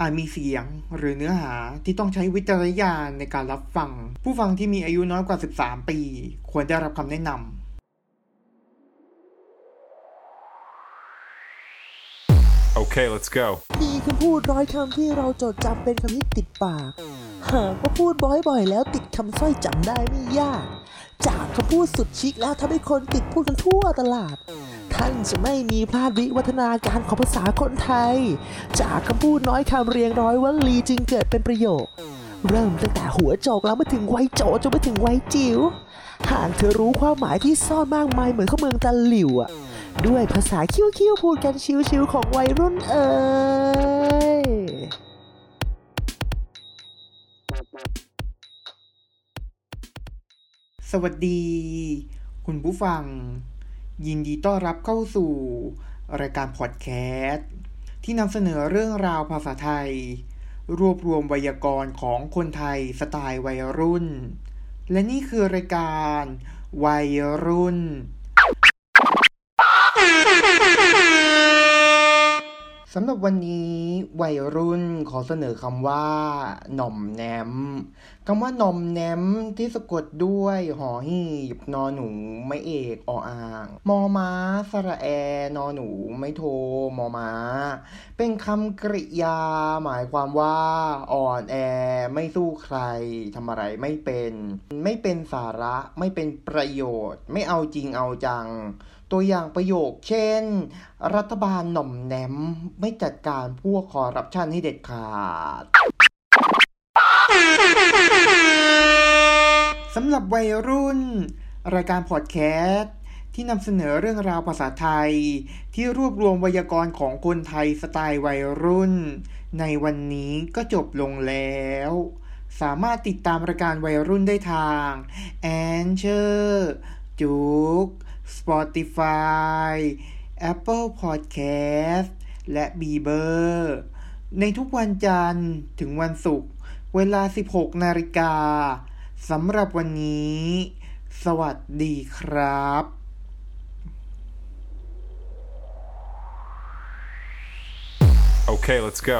[0.00, 0.64] อาจมีเสียง
[0.96, 1.54] หรือเนื้อหา
[1.84, 3.90] ที่ต้องใช้วิจารณญาณในการรับฟัง
[4.24, 5.98] ผู้ฟังที่มีอายุน้อยกว่า 13 ปี
[6.50, 7.40] ควรได้รับคำแนะนำ
[12.82, 13.46] Okay, let's go.
[13.82, 16.90] มีคำพูดร้อยคำที่เราจดจำเป็นคำที่ติดปาก
[17.52, 20.64] หากว่าพูดบ่อยๆ แล้วติดคำสร้อยจำได้ไม่ยาก
[21.26, 24.36] จากคำพูดสุดชิคแล้วทำให้คนติดพูดกันทั่วตลาด
[24.94, 28.16] ท่านจะไม่มีพลาดวิวัฒนาการของภาษาคนไทย
[28.80, 31.84] จากคำพูดน้อยคำเรียงร้อยวลีจึงเกิดเป็นประโยค
[32.48, 35.58] เริ่มตั้งแต่หัวโจกแล้วมาถึงไวโจจนไปถึงไวจิ๋ว
[36.30, 39.50] หากเธอรู้ความหมายที่ซ่อนมากมายเหมือนข้าเมืองตะหลิวอะ
[40.06, 41.54] ด้วยภาษาคิ้วๆพูดกัน
[41.88, 43.06] ชิวๆของวัยรุ่นเอ่
[44.28, 44.29] ย
[50.94, 51.42] สวัสดี
[52.46, 53.02] คุณผู้ฟัง
[54.06, 55.32] ยินดีต้อนรับเข้าสู่
[56.20, 56.88] รายการพอดแค
[57.30, 57.50] สต์
[58.04, 59.90] ที่นำเสนอเรื่องราวภาษาไทย
[60.78, 64.06] รวบรวมไวยากรณ์ของคนไทยสไตล์วัยรุ่น
[64.90, 66.22] และนี่คือรายการ
[66.84, 67.08] วัย
[67.44, 67.78] รุ่น
[72.94, 73.76] สำหรับวันนี้
[74.20, 76.06] วัยรุ่นขอเสนอคำว่า
[76.74, 77.52] หน่อมแนม
[78.32, 79.22] คำว่านมแนม
[79.58, 81.24] ที่สะกดด้วยหอหี
[81.56, 82.08] บนอหนู
[82.48, 84.30] ไม่เอกออ่าง มอม้า
[84.70, 85.06] สระแอ
[85.56, 86.42] นอหนูไม่โท
[86.98, 87.30] มอม้า
[88.16, 89.40] เป็นคำกริยา
[89.84, 90.58] หมายความว่า
[91.12, 91.56] อ่อนแอ
[92.14, 92.78] ไม่สู้ใคร
[93.34, 94.32] ทำอะไรไม่เป็น
[94.84, 98.46] ไม่เป็นสาระไม่เป็นประโยชน์ ไม่เอาจริงเอาจัง
[99.12, 100.42] ตัวอย่างประโยค เช่น
[101.14, 102.34] รัฐบาลหน่อมแนม
[102.80, 105.10] ไม่จัดการพวกคอร์รัปชันให้เด็ดขา
[105.62, 105.89] ด
[109.96, 111.00] สำหรับวัยรุ่น
[111.74, 112.38] รายการพอดแค
[112.74, 112.94] สต์
[113.34, 115.12] ที่นำเสนอเรื่องราวภาษาไทย
[115.74, 118.94] ที่รวบรวมไวยากรณ์ของคนไทยสไตล์วัยรุ่น
[119.58, 121.92] ในวันนี้ก็จบลงแล้ว
[122.60, 124.90] สามารถติดตามรายการวัยรุ่นได้ทาง
[125.44, 125.48] a
[125.86, 126.54] n c h o r
[127.20, 127.40] จุ
[127.84, 127.86] ก
[128.36, 129.74] Spotify
[130.52, 132.10] Apple Podcast
[132.52, 133.24] และ b ีเบอ
[133.54, 133.76] ร์
[134.40, 136.50] ในทุกวันจันทร์ถึงวันศุกร์
[136.94, 137.22] เวลา
[137.52, 138.34] 16 นาฬิกา
[139.28, 140.40] สำหรับวันนี้
[141.24, 142.84] สวัสดีครับ
[148.54, 149.18] Okay, let's go.